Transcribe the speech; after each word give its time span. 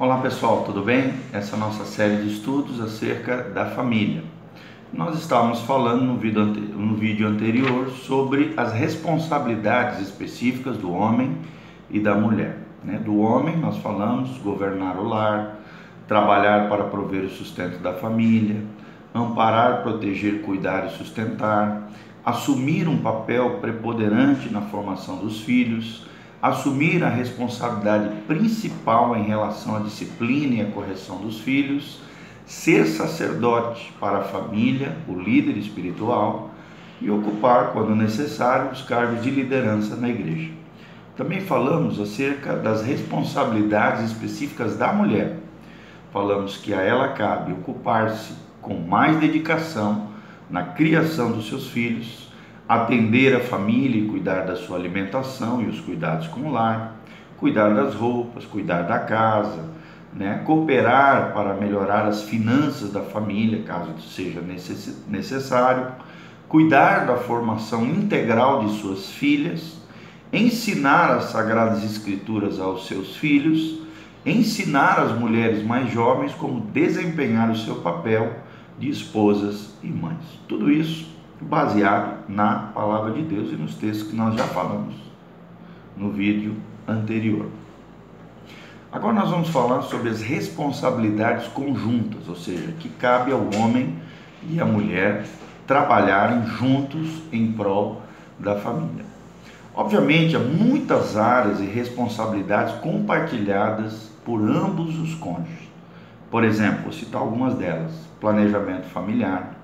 Olá 0.00 0.16
pessoal, 0.16 0.64
tudo 0.64 0.80
bem? 0.80 1.12
Essa 1.30 1.54
é 1.54 1.56
a 1.56 1.60
nossa 1.60 1.84
série 1.84 2.22
de 2.22 2.32
estudos 2.32 2.80
acerca 2.80 3.42
da 3.42 3.66
família. 3.66 4.24
Nós 4.90 5.18
estávamos 5.18 5.60
falando 5.60 6.02
no 6.02 6.16
vídeo, 6.16 6.42
no 6.42 6.96
vídeo 6.96 7.28
anterior 7.28 7.90
sobre 7.90 8.54
as 8.56 8.72
responsabilidades 8.72 10.00
específicas 10.00 10.78
do 10.78 10.90
homem 10.90 11.36
e 11.90 12.00
da 12.00 12.14
mulher. 12.14 12.56
Né? 12.82 12.96
Do 12.96 13.18
homem, 13.18 13.58
nós 13.58 13.76
falamos 13.76 14.38
governar 14.38 14.96
o 14.96 15.06
lar, 15.06 15.58
trabalhar 16.08 16.70
para 16.70 16.84
prover 16.84 17.24
o 17.24 17.28
sustento 17.28 17.76
da 17.82 17.92
família, 17.92 18.64
amparar, 19.14 19.82
proteger, 19.82 20.40
cuidar 20.40 20.86
e 20.86 20.96
sustentar, 20.96 21.90
assumir 22.24 22.88
um 22.88 22.96
papel 22.96 23.58
preponderante 23.60 24.50
na 24.50 24.62
formação 24.62 25.18
dos 25.18 25.42
filhos, 25.42 26.06
assumir 26.42 27.04
a 27.04 27.08
responsabilidade 27.08 28.08
principal 28.26 29.16
em 29.16 29.24
relação 29.24 29.76
à 29.76 29.80
disciplina 29.80 30.54
e 30.54 30.60
à 30.62 30.70
correção 30.70 31.18
dos 31.18 31.40
filhos, 31.40 32.00
ser 32.46 32.86
sacerdote 32.86 33.92
para 34.00 34.18
a 34.18 34.24
família, 34.24 34.96
o 35.06 35.14
líder 35.14 35.56
espiritual, 35.56 36.50
e 37.00 37.10
ocupar, 37.10 37.72
quando 37.72 37.94
necessário, 37.94 38.72
os 38.72 38.82
cargos 38.82 39.22
de 39.22 39.30
liderança 39.30 39.96
na 39.96 40.08
igreja. 40.08 40.50
Também 41.16 41.40
falamos 41.40 42.00
acerca 42.00 42.56
das 42.56 42.82
responsabilidades 42.82 44.10
específicas 44.10 44.76
da 44.76 44.92
mulher. 44.92 45.38
Falamos 46.12 46.56
que 46.56 46.74
a 46.74 46.80
ela 46.80 47.08
cabe 47.08 47.52
ocupar-se 47.52 48.34
com 48.60 48.74
mais 48.74 49.18
dedicação 49.18 50.08
na 50.48 50.62
criação 50.62 51.32
dos 51.32 51.48
seus 51.48 51.68
filhos, 51.68 52.29
atender 52.70 53.34
a 53.34 53.40
família 53.40 54.00
e 54.00 54.06
cuidar 54.06 54.42
da 54.42 54.54
sua 54.54 54.76
alimentação 54.76 55.60
e 55.60 55.66
os 55.66 55.80
cuidados 55.80 56.28
com 56.28 56.42
o 56.42 56.52
lar, 56.52 56.94
cuidar 57.36 57.70
das 57.70 57.96
roupas, 57.96 58.44
cuidar 58.44 58.82
da 58.82 59.00
casa, 59.00 59.64
né? 60.14 60.42
cooperar 60.46 61.32
para 61.34 61.54
melhorar 61.54 62.06
as 62.06 62.22
finanças 62.22 62.92
da 62.92 63.02
família, 63.02 63.64
caso 63.64 63.92
seja 64.00 64.40
necessário, 65.08 65.88
cuidar 66.48 67.06
da 67.06 67.16
formação 67.16 67.84
integral 67.84 68.64
de 68.64 68.78
suas 68.78 69.10
filhas, 69.10 69.80
ensinar 70.32 71.10
as 71.10 71.24
sagradas 71.24 71.82
escrituras 71.82 72.60
aos 72.60 72.86
seus 72.86 73.16
filhos, 73.16 73.80
ensinar 74.24 75.00
as 75.00 75.18
mulheres 75.18 75.64
mais 75.64 75.92
jovens 75.92 76.32
como 76.34 76.60
desempenhar 76.60 77.50
o 77.50 77.56
seu 77.56 77.76
papel 77.76 78.32
de 78.78 78.88
esposas 78.88 79.74
e 79.82 79.88
mães. 79.88 80.22
Tudo 80.46 80.70
isso 80.70 81.18
baseado 81.40 82.28
na 82.28 82.70
palavra 82.74 83.12
de 83.12 83.22
Deus 83.22 83.50
e 83.50 83.56
nos 83.56 83.74
textos 83.74 84.08
que 84.08 84.16
nós 84.16 84.34
já 84.34 84.44
falamos 84.44 84.94
no 85.96 86.10
vídeo 86.10 86.56
anterior. 86.86 87.46
Agora 88.92 89.14
nós 89.14 89.30
vamos 89.30 89.48
falar 89.50 89.82
sobre 89.82 90.10
as 90.10 90.20
responsabilidades 90.20 91.46
conjuntas, 91.48 92.28
ou 92.28 92.34
seja, 92.34 92.72
que 92.78 92.88
cabe 92.88 93.30
ao 93.30 93.42
homem 93.54 93.96
e 94.48 94.60
à 94.60 94.64
mulher 94.64 95.24
trabalharem 95.66 96.44
juntos 96.46 97.22
em 97.32 97.52
prol 97.52 98.02
da 98.38 98.56
família. 98.56 99.04
Obviamente, 99.72 100.34
há 100.34 100.40
muitas 100.40 101.16
áreas 101.16 101.60
e 101.60 101.64
responsabilidades 101.64 102.74
compartilhadas 102.80 104.10
por 104.24 104.40
ambos 104.40 104.98
os 104.98 105.14
cônjuges. 105.14 105.70
Por 106.28 106.42
exemplo, 106.42 106.82
vou 106.84 106.92
citar 106.92 107.20
algumas 107.20 107.54
delas: 107.54 107.92
planejamento 108.20 108.86
familiar, 108.86 109.59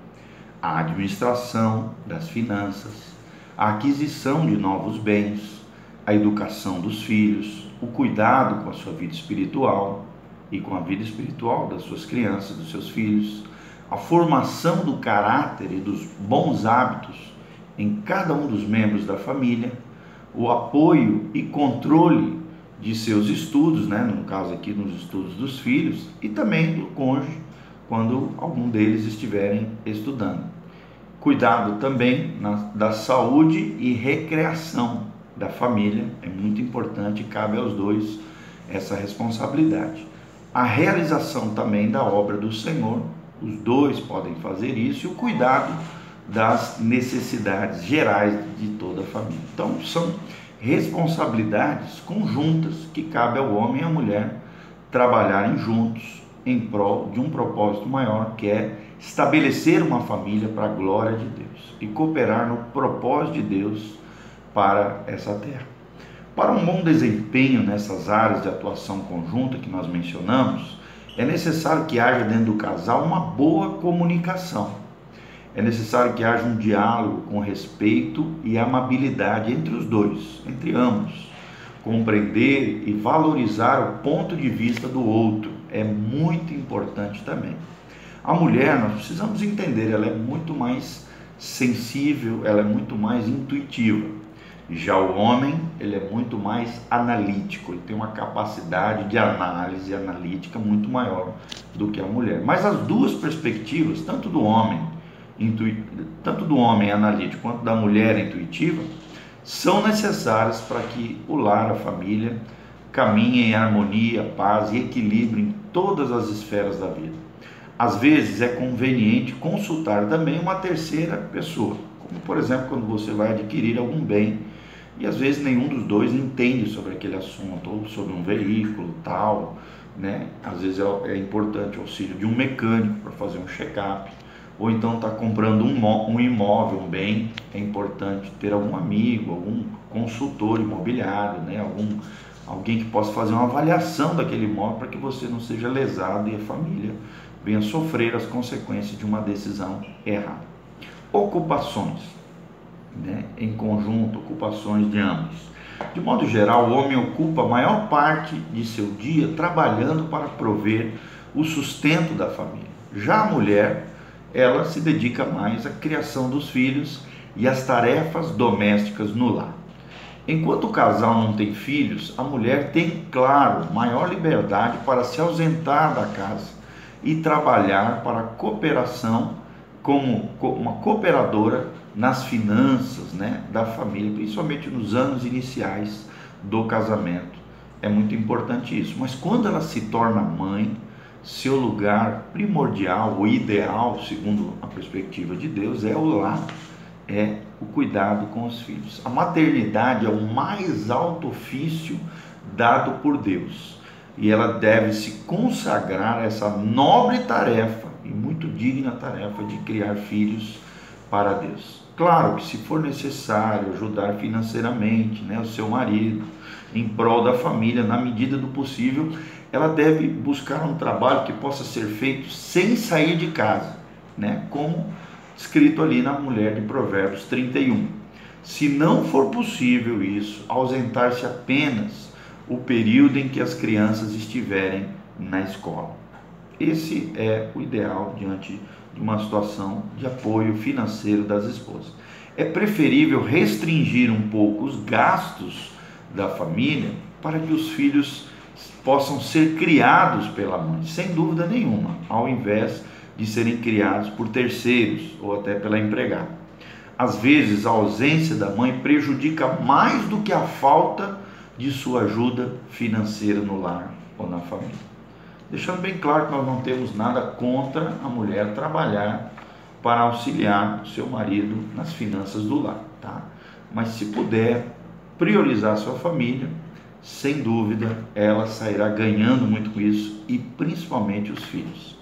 a 0.67 0.81
administração 0.81 1.95
das 2.05 2.28
finanças, 2.28 3.14
a 3.56 3.70
aquisição 3.70 4.45
de 4.45 4.56
novos 4.56 4.98
bens, 4.98 5.64
a 6.05 6.12
educação 6.12 6.81
dos 6.81 7.05
filhos, 7.05 7.70
o 7.81 7.86
cuidado 7.86 8.64
com 8.64 8.70
a 8.70 8.72
sua 8.72 8.92
vida 8.92 9.12
espiritual 9.12 10.05
e 10.50 10.61
com 10.61 10.75
a 10.75 10.81
vida 10.81 11.05
espiritual 11.05 11.69
das 11.69 11.83
suas 11.83 12.05
crianças, 12.05 12.56
dos 12.56 12.72
seus 12.72 12.89
filhos, 12.89 13.44
a 13.89 13.97
formação 13.97 14.84
do 14.84 14.97
caráter 14.97 15.70
e 15.70 15.77
dos 15.77 16.05
bons 16.19 16.67
hábitos 16.67 17.33
em 17.78 18.00
cada 18.00 18.34
um 18.34 18.48
dos 18.48 18.66
membros 18.66 19.06
da 19.06 19.16
família, 19.16 19.72
o 20.34 20.50
apoio 20.50 21.31
e 21.33 21.44
controle 21.44 22.41
de 22.81 22.93
seus 22.93 23.28
estudos, 23.28 23.87
né, 23.87 23.98
no 23.98 24.25
caso 24.25 24.53
aqui 24.53 24.72
nos 24.72 25.00
estudos 25.00 25.34
dos 25.34 25.60
filhos, 25.60 26.09
e 26.21 26.28
também 26.28 26.75
do 26.75 26.87
cônjuge 26.87 27.38
quando 27.88 28.34
algum 28.37 28.69
deles 28.69 29.06
estiverem 29.06 29.69
estudando. 29.87 30.56
Cuidado 31.26 31.81
também 31.81 32.37
na, 32.41 32.53
da 32.72 32.92
saúde 32.92 33.59
e 33.81 33.92
recreação 33.94 35.09
da 35.37 35.48
família, 35.48 36.04
é 36.22 36.28
muito 36.28 36.60
importante, 36.60 37.25
cabe 37.25 37.59
aos 37.59 37.72
dois 37.72 38.20
essa 38.69 38.94
responsabilidade. 38.94 40.06
A 40.54 40.62
realização 40.62 41.53
também 41.53 41.91
da 41.91 42.04
obra 42.04 42.36
do 42.36 42.53
Senhor, 42.53 43.03
os 43.42 43.59
dois 43.59 43.98
podem 43.98 44.36
fazer 44.36 44.78
isso, 44.78 45.09
e 45.09 45.10
o 45.10 45.15
cuidado 45.16 45.76
das 46.28 46.78
necessidades 46.78 47.82
gerais 47.82 48.38
de 48.56 48.69
toda 48.78 49.00
a 49.00 49.06
família. 49.06 49.41
Então, 49.53 49.82
são 49.82 50.15
responsabilidades 50.60 51.98
conjuntas 52.06 52.86
que 52.94 53.03
cabe 53.03 53.41
ao 53.41 53.53
homem 53.53 53.82
e 53.82 53.84
à 53.84 53.88
mulher 53.88 54.36
trabalharem 54.92 55.59
juntos 55.59 56.22
em 56.47 56.61
prol 56.61 57.11
de 57.12 57.19
um 57.19 57.29
propósito 57.29 57.89
maior, 57.89 58.37
que 58.37 58.49
é 58.49 58.79
estabelecer 59.01 59.83
uma 59.83 60.01
família 60.03 60.49
para 60.49 60.67
a 60.67 60.75
glória 60.75 61.19
de 61.19 61.25
Deus 61.25 61.75
e 61.81 61.87
cooperar 61.89 62.49
no 62.49 62.59
propósito 62.73 63.34
de 63.34 63.43
Deus 63.43 63.99
para 64.55 65.03
essa 65.09 65.34
terra. 65.34 65.67
Para 66.37 66.53
um 66.53 66.65
bom 66.65 66.83
desempenho 66.83 67.62
nessas 67.62 68.09
áreas 68.09 68.43
de 68.43 68.49
atuação 68.49 69.01
conjunta 69.01 69.59
que 69.59 69.69
nós 69.69 69.89
mencionamos, 69.89 70.79
é 71.19 71.25
necessário 71.25 71.87
que 71.87 71.99
haja 71.99 72.25
dentro 72.25 72.53
do 72.53 72.55
casal 72.55 73.05
uma 73.05 73.21
boa 73.21 73.78
comunicação. 73.78 74.71
É 75.55 75.63
necessário 75.63 76.13
que 76.13 76.23
haja 76.23 76.45
um 76.45 76.57
diálogo 76.57 77.23
com 77.23 77.41
respeito 77.41 78.34
e 78.45 78.59
amabilidade 78.59 79.51
entre 79.51 79.75
os 79.75 79.87
dois, 79.87 80.43
entre 80.47 80.75
ambos. 80.75 81.33
Compreender 81.83 82.83
e 82.87 82.93
valorizar 82.93 83.81
o 83.81 84.03
ponto 84.03 84.37
de 84.37 84.51
vista 84.51 84.87
do 84.87 85.03
outro 85.03 85.56
é 85.71 85.84
muito 85.84 86.53
importante 86.53 87.22
também. 87.25 87.56
A 88.22 88.34
mulher, 88.34 88.78
nós 88.81 88.94
precisamos 88.94 89.43
entender, 89.43 89.91
ela 89.91 90.06
é 90.06 90.15
muito 90.15 90.53
mais 90.53 91.06
sensível, 91.38 92.43
ela 92.44 92.60
é 92.60 92.65
muito 92.65 92.97
mais 92.97 93.28
intuitiva. 93.28 94.16
Já 94.69 94.99
o 94.99 95.16
homem, 95.16 95.54
ele 95.78 95.94
é 95.94 96.10
muito 96.10 96.37
mais 96.37 96.81
analítico, 96.91 97.72
ele 97.72 97.82
tem 97.87 97.94
uma 97.94 98.09
capacidade 98.09 99.09
de 99.09 99.16
análise 99.16 99.94
analítica 99.94 100.59
muito 100.59 100.88
maior 100.88 101.34
do 101.72 101.88
que 101.88 102.00
a 102.00 102.04
mulher. 102.04 102.43
Mas 102.44 102.65
as 102.65 102.77
duas 102.81 103.15
perspectivas, 103.15 104.00
tanto 104.00 104.28
do 104.28 104.43
homem, 104.43 104.81
tanto 106.25 106.44
do 106.44 106.56
homem 106.56 106.91
analítico 106.91 107.43
quanto 107.43 107.62
da 107.62 107.77
mulher 107.77 108.19
intuitiva, 108.19 108.83
são 109.44 109.87
necessárias 109.87 110.60
para 110.62 110.81
que 110.81 111.21
o 111.28 111.37
lar, 111.37 111.71
a 111.71 111.77
família, 111.77 112.37
caminhem 112.97 113.51
em 113.51 113.55
harmonia, 113.55 114.23
paz 114.39 114.73
e 114.73 114.79
equilíbrio 114.79 115.45
em 115.45 115.55
todas 115.71 116.11
as 116.11 116.31
esferas 116.31 116.79
da 116.79 116.87
vida. 116.87 117.12
Às 117.79 117.97
vezes 117.97 118.41
é 118.41 118.49
conveniente 118.49 119.34
consultar 119.34 120.09
também 120.09 120.41
uma 120.41 120.55
terceira 120.55 121.19
pessoa, 121.31 121.77
como 122.01 122.19
por 122.23 122.39
exemplo 122.39 122.69
quando 122.71 122.87
você 122.87 123.11
vai 123.11 123.33
adquirir 123.33 123.77
algum 123.77 124.01
bem 124.01 124.39
e 124.99 125.07
às 125.07 125.19
vezes 125.19 125.45
nenhum 125.45 125.69
dos 125.69 125.83
dois 125.83 126.11
entende 126.11 126.71
sobre 126.71 126.95
aquele 126.95 127.17
assunto 127.17 127.69
ou 127.69 127.87
sobre 127.87 128.15
um 128.15 128.23
veículo 128.23 128.95
tal, 129.05 129.59
né? 129.95 130.28
Às 130.43 130.63
vezes 130.63 130.78
é, 130.78 131.13
é 131.13 131.19
importante 131.19 131.77
o 131.77 131.83
auxílio 131.83 132.17
de 132.17 132.25
um 132.25 132.34
mecânico 132.34 132.95
para 133.01 133.13
fazer 133.13 133.37
um 133.37 133.47
check-up 133.47 134.11
ou 134.59 134.71
então 134.71 134.95
está 134.95 135.11
comprando 135.11 135.63
um, 135.63 136.11
um 136.11 136.19
imóvel, 136.19 136.81
um 136.81 136.89
bem, 136.89 137.31
é 137.53 137.59
importante 137.59 138.33
ter 138.41 138.55
algum 138.55 138.75
amigo, 138.75 139.33
algum 139.33 139.65
consultor 139.91 140.61
imobiliário, 140.61 141.43
né? 141.43 141.61
Algum 141.61 141.99
alguém 142.47 142.79
que 142.79 142.84
possa 142.84 143.12
fazer 143.12 143.33
uma 143.33 143.45
avaliação 143.45 144.15
daquele 144.15 144.45
imóvel 144.45 144.79
para 144.79 144.89
que 144.89 144.97
você 144.97 145.27
não 145.27 145.41
seja 145.41 145.69
lesado 145.69 146.28
e 146.28 146.37
a 146.37 146.39
família 146.39 146.95
venha 147.45 147.60
sofrer 147.60 148.15
as 148.15 148.25
consequências 148.25 148.98
de 148.98 149.04
uma 149.04 149.21
decisão 149.21 149.81
errada. 150.04 150.47
Ocupações, 151.13 152.01
né? 153.04 153.25
em 153.37 153.53
conjunto, 153.53 154.19
ocupações 154.19 154.91
de 154.91 154.98
ambos. 154.98 155.47
De 155.95 156.01
modo 156.01 156.27
geral, 156.27 156.69
o 156.69 156.72
homem 156.72 156.97
ocupa 156.97 157.43
a 157.43 157.48
maior 157.48 157.89
parte 157.89 158.34
de 158.34 158.65
seu 158.65 158.92
dia 158.92 159.28
trabalhando 159.37 160.09
para 160.09 160.28
prover 160.28 160.95
o 161.34 161.45
sustento 161.45 162.15
da 162.15 162.31
família. 162.31 162.66
Já 162.95 163.22
a 163.22 163.31
mulher, 163.31 163.87
ela 164.33 164.65
se 164.65 164.81
dedica 164.81 165.25
mais 165.25 165.66
à 165.66 165.71
criação 165.71 166.31
dos 166.31 166.49
filhos 166.49 167.03
e 167.37 167.47
às 167.47 167.65
tarefas 167.65 168.31
domésticas 168.31 169.15
no 169.15 169.33
lar. 169.33 169.55
Enquanto 170.28 170.65
o 170.65 170.71
casal 170.71 171.15
não 171.15 171.34
tem 171.34 171.55
filhos, 171.55 172.13
a 172.19 172.23
mulher 172.23 172.73
tem, 172.73 173.05
claro, 173.13 173.73
maior 173.73 174.09
liberdade 174.09 174.78
para 174.84 175.05
se 175.05 175.21
ausentar 175.21 175.95
da 175.95 176.07
casa 176.07 176.51
e 177.03 177.17
trabalhar 177.17 178.03
para 178.03 178.21
a 178.21 178.25
cooperação 178.25 179.34
como 179.83 180.28
uma 180.43 180.73
cooperadora 180.75 181.69
nas 181.95 182.25
finanças 182.25 183.13
né, 183.13 183.45
da 183.53 183.65
família, 183.65 184.13
principalmente 184.13 184.69
nos 184.69 184.97
anos 184.97 185.25
iniciais 185.25 186.09
do 186.43 186.65
casamento. 186.65 187.37
é 187.81 187.89
muito 187.89 188.15
importante 188.15 188.78
isso. 188.78 188.97
Mas 188.99 189.15
quando 189.15 189.47
ela 189.47 189.61
se 189.61 189.83
torna 189.83 190.21
mãe, 190.21 190.77
seu 191.23 191.57
lugar 191.57 192.31
primordial, 192.33 193.17
o 193.19 193.27
ideal, 193.27 194.01
segundo 194.09 194.55
a 194.61 194.67
perspectiva 194.67 195.37
de 195.37 195.47
Deus, 195.47 195.84
é 195.84 195.95
o 195.95 196.05
lar, 196.05 196.41
é 197.08 197.38
o 197.60 197.66
cuidado 197.66 198.26
com 198.26 198.47
os 198.47 198.60
filhos. 198.62 199.00
A 199.04 199.08
maternidade 199.08 200.06
é 200.06 200.08
o 200.08 200.22
mais 200.22 200.91
alto 200.91 201.28
ofício 201.28 201.98
dado 202.56 203.00
por 203.03 203.18
Deus 203.18 203.78
e 204.18 204.30
ela 204.30 204.54
deve 204.54 204.92
se 204.92 205.12
consagrar 205.26 206.18
a 206.18 206.22
essa 206.22 206.48
nobre 206.50 207.20
tarefa 207.20 207.88
e 208.04 208.08
muito 208.08 208.48
digna 208.48 208.92
tarefa 208.92 209.44
de 209.44 209.56
criar 209.58 209.94
filhos 209.94 210.58
para 211.10 211.34
Deus. 211.34 211.84
Claro 211.97 212.36
que 212.36 212.44
se 212.44 212.58
for 212.58 212.80
necessário 212.80 213.72
ajudar 213.72 214.14
financeiramente 214.14 215.22
né, 215.22 215.38
o 215.41 215.47
seu 215.47 215.68
marido 215.68 216.24
em 216.74 216.88
prol 216.88 217.24
da 217.24 217.34
família, 217.34 217.82
na 217.82 217.97
medida 217.97 218.36
do 218.36 218.48
possível, 218.48 219.12
ela 219.53 219.68
deve 219.68 220.06
buscar 220.06 220.64
um 220.64 220.74
trabalho 220.74 221.24
que 221.24 221.32
possa 221.32 221.64
ser 221.64 221.86
feito 221.86 222.28
sem 222.30 222.76
sair 222.76 223.16
de 223.16 223.28
casa, 223.28 223.76
né? 224.16 224.44
como 224.50 224.92
escrito 225.36 225.83
ali 225.83 226.03
na 226.03 226.18
mulher 226.18 226.54
de 226.54 226.62
Provérbios 226.62 227.24
31. 227.24 227.86
Se 228.42 228.68
não 228.68 229.04
for 229.04 229.30
possível 229.30 230.03
isso, 230.03 230.44
ausentar-se 230.48 231.27
apenas 231.27 232.12
o 232.48 232.59
período 232.59 233.18
em 233.18 233.28
que 233.28 233.41
as 233.41 233.54
crianças 233.54 234.15
estiverem 234.15 234.86
na 235.18 235.41
escola. 235.41 235.97
Esse 236.59 237.12
é 237.16 237.50
o 237.54 237.60
ideal 237.60 238.15
diante 238.18 238.59
de 238.94 239.00
uma 239.00 239.22
situação 239.22 239.83
de 239.98 240.06
apoio 240.06 240.56
financeiro 240.56 241.24
das 241.24 241.44
esposas. 241.44 241.92
É 242.36 242.44
preferível 242.44 243.22
restringir 243.22 244.10
um 244.10 244.28
pouco 244.28 244.65
os 244.65 244.77
gastos 244.84 245.72
da 246.15 246.28
família 246.28 246.91
para 247.21 247.39
que 247.39 247.53
os 247.53 247.71
filhos 247.71 248.28
possam 248.84 249.21
ser 249.21 249.56
criados 249.56 250.28
pela 250.28 250.59
mãe, 250.59 250.82
sem 250.84 251.09
dúvida 251.09 251.47
nenhuma, 251.47 251.97
ao 252.09 252.28
invés 252.28 252.77
de 252.77 252.96
serem 253.24 253.59
criados 253.59 254.10
por 254.10 254.28
terceiros 254.28 255.16
ou 255.22 255.39
até 255.41 255.54
pela 255.54 255.78
empregada. 255.78 256.28
Às 256.99 257.16
vezes, 257.16 257.64
a 257.64 257.71
ausência 257.71 258.35
da 258.35 258.50
mãe 258.50 258.78
prejudica 258.80 259.47
mais 259.47 260.07
do 260.09 260.18
que 260.23 260.33
a 260.33 260.40
falta 260.40 261.18
de 261.57 261.71
sua 261.71 262.02
ajuda 262.02 262.54
financeira 262.71 263.40
no 263.40 263.61
lar 263.61 263.95
ou 264.18 264.28
na 264.28 264.40
família. 264.40 264.75
Deixando 265.50 265.80
bem 265.80 265.99
claro 265.99 266.26
que 266.26 266.33
nós 266.33 266.47
não 266.47 266.61
temos 266.61 266.95
nada 266.97 267.21
contra 267.23 267.95
a 268.02 268.09
mulher 268.09 268.54
trabalhar 268.54 269.33
para 269.83 270.00
auxiliar 270.00 270.83
o 270.83 270.87
seu 270.87 271.07
marido 271.07 271.57
nas 271.75 271.92
finanças 271.92 272.42
do 272.42 272.62
lar, 272.62 272.80
tá? 273.00 273.23
Mas 273.73 273.88
se 273.88 274.07
puder 274.07 274.66
priorizar 275.18 275.76
sua 275.76 275.95
família, 275.99 276.49
sem 277.02 277.42
dúvida 277.42 277.97
ela 278.14 278.47
sairá 278.47 278.88
ganhando 278.88 279.47
muito 279.47 279.71
com 279.71 279.80
isso 279.80 280.25
e 280.26 280.38
principalmente 280.38 281.30
os 281.30 281.45
filhos. 281.45 281.96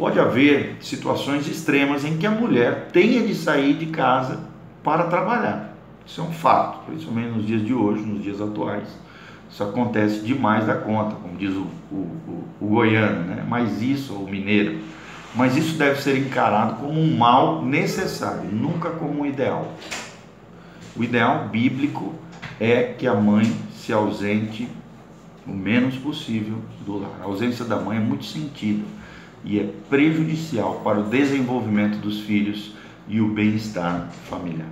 Pode 0.00 0.18
haver 0.18 0.78
situações 0.80 1.46
extremas 1.46 2.06
em 2.06 2.16
que 2.16 2.26
a 2.26 2.30
mulher 2.30 2.88
tenha 2.90 3.20
de 3.20 3.34
sair 3.34 3.74
de 3.74 3.84
casa 3.84 4.40
para 4.82 5.04
trabalhar. 5.04 5.74
Isso 6.06 6.22
é 6.22 6.24
um 6.24 6.32
fato, 6.32 6.86
principalmente 6.86 7.36
nos 7.36 7.46
dias 7.46 7.62
de 7.62 7.74
hoje, 7.74 8.00
nos 8.00 8.22
dias 8.22 8.40
atuais. 8.40 8.88
Isso 9.50 9.62
acontece 9.62 10.20
demais 10.20 10.66
da 10.66 10.74
conta, 10.74 11.16
como 11.16 11.36
diz 11.36 11.54
o, 11.54 11.66
o, 11.92 11.96
o, 11.96 12.44
o 12.62 12.66
goiano, 12.66 13.24
né? 13.24 13.44
mas 13.46 13.82
isso, 13.82 14.14
o 14.14 14.26
mineiro. 14.26 14.78
Mas 15.34 15.54
isso 15.54 15.76
deve 15.76 16.00
ser 16.00 16.16
encarado 16.16 16.76
como 16.76 16.98
um 16.98 17.18
mal 17.18 17.62
necessário, 17.62 18.50
nunca 18.50 18.88
como 18.88 19.20
um 19.20 19.26
ideal. 19.26 19.70
O 20.96 21.04
ideal 21.04 21.46
bíblico 21.48 22.14
é 22.58 22.94
que 22.98 23.06
a 23.06 23.12
mãe 23.12 23.44
se 23.74 23.92
ausente 23.92 24.66
o 25.46 25.52
menos 25.52 25.96
possível 25.96 26.56
do 26.86 27.00
lar. 27.00 27.20
A 27.20 27.24
ausência 27.24 27.66
da 27.66 27.76
mãe 27.76 27.98
é 27.98 28.00
muito 28.00 28.24
sentida 28.24 28.82
e 29.44 29.58
é 29.58 29.72
prejudicial 29.88 30.80
para 30.84 31.00
o 31.00 31.04
desenvolvimento 31.04 31.98
dos 31.98 32.20
filhos 32.20 32.72
e 33.08 33.20
o 33.20 33.28
bem-estar 33.28 34.08
familiar. 34.28 34.68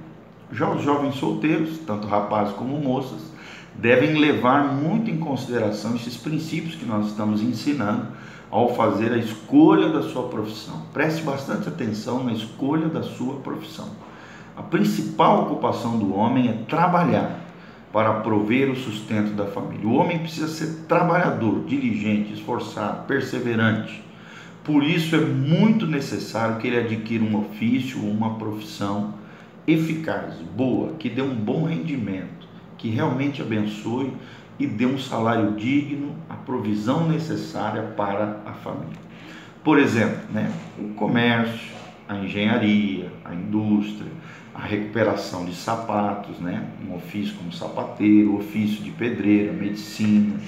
Já 0.53 0.70
os 0.70 0.82
jovens 0.82 1.17
solteiros, 1.17 1.79
tanto 1.87 2.06
rapazes 2.06 2.55
como 2.55 2.79
moças, 2.81 3.20
devem 3.75 4.19
levar 4.19 4.75
muito 4.75 5.11
em 5.11 5.19
consideração 5.19 5.94
esses 5.94 6.17
princípios 6.17 6.75
que 6.75 6.87
nós 6.87 7.09
estamos 7.09 7.43
ensinando 7.43 8.09
ao 8.50 8.75
fazer 8.75 9.12
a 9.12 9.19
escolha 9.19 9.91
da 9.91 10.03
sua 10.03 10.29
profissão. 10.29 10.82
Preste 10.93 11.23
bastante 11.23 11.69
atenção 11.69 12.25
na 12.25 12.32
escolha 12.32 12.88
da 12.88 13.03
sua 13.03 13.37
profissão. 13.37 13.88
A 14.56 14.62
principal 14.62 15.43
ocupação 15.43 15.99
do 15.99 16.15
homem 16.15 16.49
é 16.49 16.53
trabalhar 16.69 17.41
para 17.93 18.15
prover 18.20 18.70
o 18.70 18.76
sustento 18.76 19.35
da 19.35 19.47
família. 19.47 19.87
O 19.87 19.94
homem 19.94 20.19
precisa 20.19 20.49
ser 20.49 20.85
trabalhador, 20.87 21.65
diligente, 21.65 22.32
esforçado, 22.32 23.06
perseverante. 23.06 24.03
Por 24.69 24.85
isso 24.85 25.17
é 25.17 25.20
muito 25.20 25.87
necessário 25.87 26.59
que 26.59 26.67
ele 26.67 26.79
adquira 26.79 27.25
um 27.25 27.38
ofício, 27.38 28.05
uma 28.05 28.35
profissão 28.35 29.15
eficaz, 29.67 30.35
boa, 30.55 30.93
que 30.99 31.09
dê 31.09 31.23
um 31.23 31.35
bom 31.35 31.65
rendimento, 31.65 32.47
que 32.76 32.91
realmente 32.91 33.41
abençoe 33.41 34.12
e 34.59 34.67
dê 34.67 34.85
um 34.85 34.99
salário 34.99 35.53
digno, 35.53 36.15
a 36.29 36.35
provisão 36.35 37.09
necessária 37.09 37.81
para 37.97 38.43
a 38.44 38.53
família. 38.53 38.99
Por 39.65 39.79
exemplo, 39.79 40.19
né, 40.35 40.53
o 40.79 40.88
comércio, 40.88 41.70
a 42.06 42.19
engenharia, 42.19 43.11
a 43.25 43.35
indústria, 43.35 44.12
a 44.55 44.61
recuperação 44.61 45.47
de 45.47 45.55
sapatos, 45.55 46.38
né, 46.41 46.69
um 46.87 46.94
ofício 46.94 47.35
como 47.37 47.50
sapateiro, 47.55 48.37
ofício 48.37 48.85
de 48.85 48.91
pedreira, 48.91 49.50
medicina, 49.50 50.38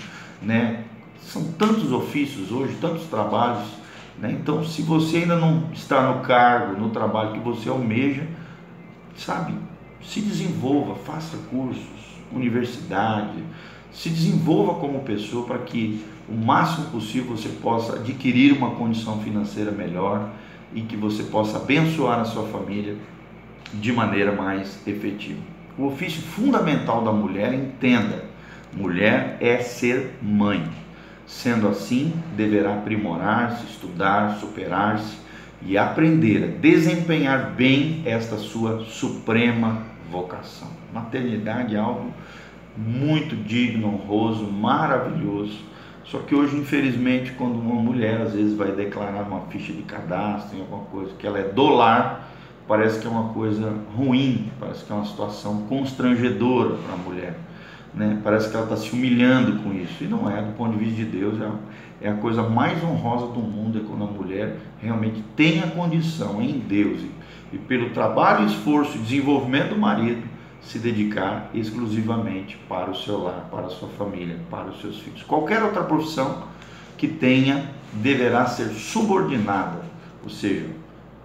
né, 0.43 0.85
são 1.23 1.43
tantos 1.53 1.91
ofícios 1.91 2.53
hoje, 2.53 2.77
tantos 2.83 3.05
trabalhos, 3.07 3.80
né, 4.19 4.37
então 4.39 4.65
se 4.65 4.83
você 4.83 5.19
ainda 5.19 5.37
não 5.37 5.71
está 5.73 6.12
no 6.12 6.21
cargo, 6.23 6.79
no 6.79 6.91
trabalho 6.91 7.33
que 7.33 7.39
você 7.39 7.69
almeja, 7.69 8.27
sabe, 9.17 9.55
se 10.03 10.21
desenvolva, 10.21 10.95
faça 10.95 11.37
cursos, 11.51 11.85
universidade, 12.33 13.43
se 13.93 14.09
desenvolva 14.09 14.75
como 14.75 15.01
pessoa 15.01 15.47
para 15.47 15.59
que 15.59 16.05
o 16.29 16.35
máximo 16.35 16.87
possível 16.87 17.37
você 17.37 17.49
possa 17.49 17.97
adquirir 17.97 18.53
uma 18.53 18.71
condição 18.71 19.21
financeira 19.21 19.71
melhor 19.71 20.31
e 20.73 20.83
que 20.83 20.97
você 20.97 21.25
possa 21.25 21.59
abençoar 21.59 22.21
a 22.21 22.25
sua 22.25 22.47
família 22.47 22.97
de 23.75 23.93
maneira 23.93 24.33
mais 24.33 24.79
efetiva. 24.87 25.41
O 25.77 25.87
ofício 25.87 26.23
fundamental 26.23 27.03
da 27.03 27.12
mulher, 27.12 27.53
entenda, 27.53 28.25
mulher 28.73 29.37
é 29.41 29.59
ser 29.59 30.17
mãe. 30.23 30.62
Sendo 31.31 31.69
assim, 31.69 32.12
deverá 32.37 32.75
aprimorar-se, 32.75 33.64
estudar, 33.64 34.37
superar-se 34.40 35.16
e 35.62 35.78
aprender 35.78 36.43
a 36.43 36.61
desempenhar 36.61 37.52
bem 37.52 38.02
esta 38.05 38.37
sua 38.37 38.85
suprema 38.85 39.83
vocação. 40.11 40.69
Maternidade 40.93 41.76
é 41.76 41.78
algo 41.78 42.12
muito 42.76 43.37
digno, 43.37 43.95
honroso, 43.95 44.45
maravilhoso. 44.45 45.57
Só 46.05 46.19
que 46.19 46.35
hoje, 46.35 46.57
infelizmente, 46.57 47.31
quando 47.33 47.55
uma 47.61 47.81
mulher 47.81 48.21
às 48.21 48.35
vezes 48.35 48.55
vai 48.55 48.73
declarar 48.73 49.23
uma 49.23 49.43
ficha 49.43 49.73
de 49.73 49.83
cadastro 49.83 50.59
em 50.59 50.61
alguma 50.61 50.85
coisa 50.87 51.12
que 51.16 51.26
ela 51.26 51.38
é 51.38 51.45
do 51.45 51.69
lar, 51.69 52.28
parece 52.66 53.00
que 53.00 53.07
é 53.07 53.11
uma 53.11 53.33
coisa 53.33 53.73
ruim, 53.97 54.50
parece 54.59 54.85
que 54.85 54.93
é 54.93 54.95
uma 54.97 55.07
situação 55.07 55.62
constrangedora 55.69 56.75
para 56.75 56.95
a 56.95 56.99
mulher. 56.99 57.38
Né? 57.94 58.20
Parece 58.23 58.49
que 58.49 58.56
ela 58.56 58.64
está 58.64 58.76
se 58.76 58.92
humilhando 58.92 59.62
com 59.62 59.73
isso. 59.73 60.04
E 60.04 60.06
não 60.06 60.30
é, 60.30 60.42
do 60.42 60.52
ponto 60.52 60.76
de 60.76 60.85
vista 60.85 60.97
de 60.97 61.04
Deus, 61.04 61.40
é 61.40 61.44
a, 61.44 61.52
é 62.02 62.11
a 62.11 62.14
coisa 62.14 62.42
mais 62.42 62.82
honrosa 62.82 63.26
do 63.26 63.40
mundo 63.40 63.78
é 63.78 63.82
quando 63.82 64.04
a 64.04 64.06
mulher 64.06 64.56
realmente 64.80 65.23
tem 65.37 65.61
a 65.61 65.66
condição 65.66 66.40
em 66.40 66.59
Deus 66.59 67.00
e, 67.00 67.11
e 67.56 67.59
pelo 67.59 67.90
trabalho, 67.90 68.47
esforço 68.47 68.97
e 68.97 69.00
desenvolvimento 69.00 69.70
do 69.70 69.78
marido 69.78 70.23
se 70.62 70.78
dedicar 70.78 71.50
exclusivamente 71.54 72.59
para 72.68 72.90
o 72.90 72.94
seu 72.94 73.23
lar, 73.23 73.49
para 73.50 73.66
a 73.66 73.70
sua 73.70 73.88
família, 73.88 74.38
para 74.50 74.66
os 74.66 74.80
seus 74.80 74.99
filhos. 74.99 75.23
Qualquer 75.23 75.62
outra 75.62 75.82
profissão 75.82 76.44
que 76.97 77.09
tenha 77.09 77.70
deverá 77.94 78.47
ser 78.47 78.68
subordinada, 78.68 79.80
ou 80.23 80.30
seja, 80.30 80.66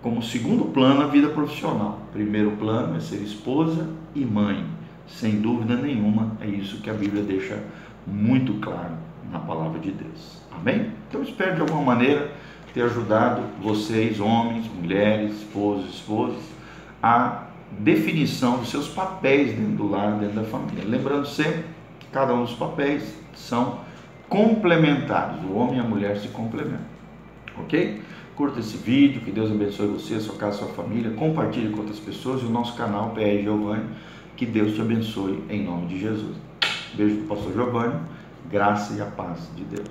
como 0.01 0.22
segundo 0.22 0.65
plano 0.65 1.01
a 1.01 1.07
vida 1.07 1.29
profissional. 1.29 2.00
Primeiro 2.13 2.51
plano 2.51 2.95
é 2.95 3.00
ser 3.00 3.17
esposa 3.17 3.89
e 4.13 4.24
mãe. 4.24 4.63
Sem 5.08 5.40
dúvida 5.40 5.76
nenhuma, 5.76 6.32
é 6.42 6.48
isso 6.48 6.82
que 6.82 6.90
a 6.90 6.94
Bíblia 6.94 7.24
deixa 7.24 7.62
muito 8.06 8.56
claro 8.56 8.94
na 9.32 9.40
palavra 9.40 9.80
de 9.80 9.92
Deus. 9.92 10.42
Amém? 10.52 10.92
Então 11.08 11.22
espero 11.22 11.56
de 11.56 11.62
alguma 11.62 11.82
maneira 11.82 12.32
ter 12.74 12.84
ajudado 12.84 13.42
vocês, 13.62 14.20
homens, 14.20 14.68
mulheres, 14.68 15.38
esposos, 15.38 15.96
esposas, 15.96 16.44
a 17.02 17.46
definição 17.80 18.58
dos 18.58 18.70
seus 18.70 18.88
papéis 18.88 19.54
dentro 19.56 19.78
do 19.78 19.90
lar, 19.90 20.20
dentro 20.20 20.36
da 20.36 20.44
família. 20.44 20.84
Lembrando 20.86 21.26
sempre 21.28 21.64
que 22.00 22.08
cada 22.12 22.34
um 22.34 22.44
dos 22.44 22.54
papéis 22.54 23.18
são 23.34 23.80
complementares, 24.28 25.38
o 25.44 25.54
homem 25.54 25.78
e 25.78 25.80
a 25.80 25.84
mulher 25.84 26.18
se 26.18 26.28
complementam. 26.30 26.96
Ok? 27.60 28.02
Curta 28.36 28.60
esse 28.60 28.76
vídeo, 28.76 29.22
que 29.22 29.32
Deus 29.32 29.50
abençoe 29.50 29.88
você, 29.88 30.20
sua 30.20 30.36
casa, 30.36 30.58
sua 30.58 30.68
família, 30.70 31.12
compartilhe 31.12 31.70
com 31.70 31.80
outras 31.80 32.00
pessoas 32.00 32.42
e 32.42 32.46
o 32.46 32.50
nosso 32.50 32.76
canal 32.76 33.12
PR 33.12 33.42
Giovanni, 33.42 33.86
que 34.36 34.46
Deus 34.46 34.74
te 34.74 34.82
abençoe 34.82 35.44
em 35.50 35.63
nome 35.63 35.88
de 35.88 36.00
Jesus. 36.00 36.36
Beijo 36.94 37.18
do 37.18 37.27
pastor 37.27 37.54
Giovanni 37.54 38.00
Graça 38.50 38.94
e 38.94 39.01
a 39.01 39.06
paz 39.06 39.50
de 39.56 39.63
Deus. 39.63 39.84